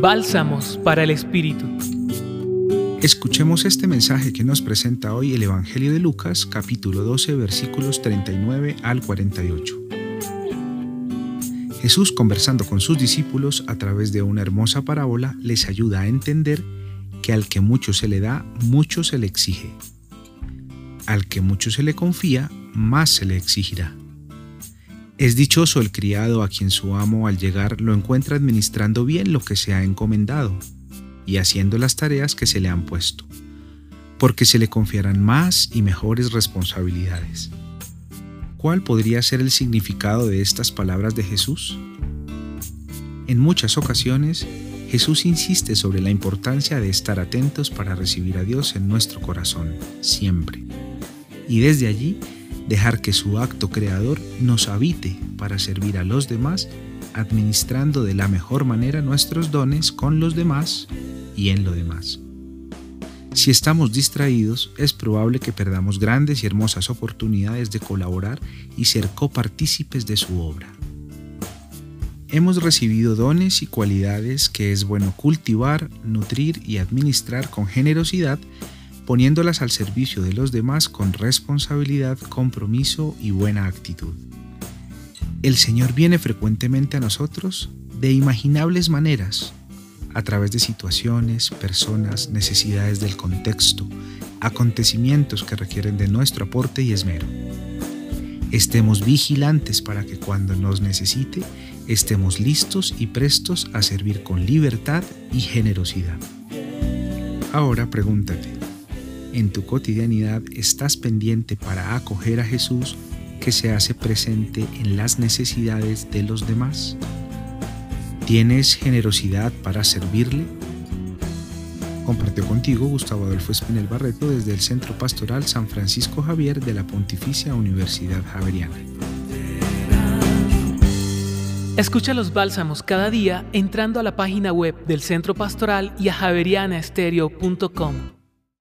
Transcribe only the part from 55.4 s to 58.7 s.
servir a los demás, administrando de la mejor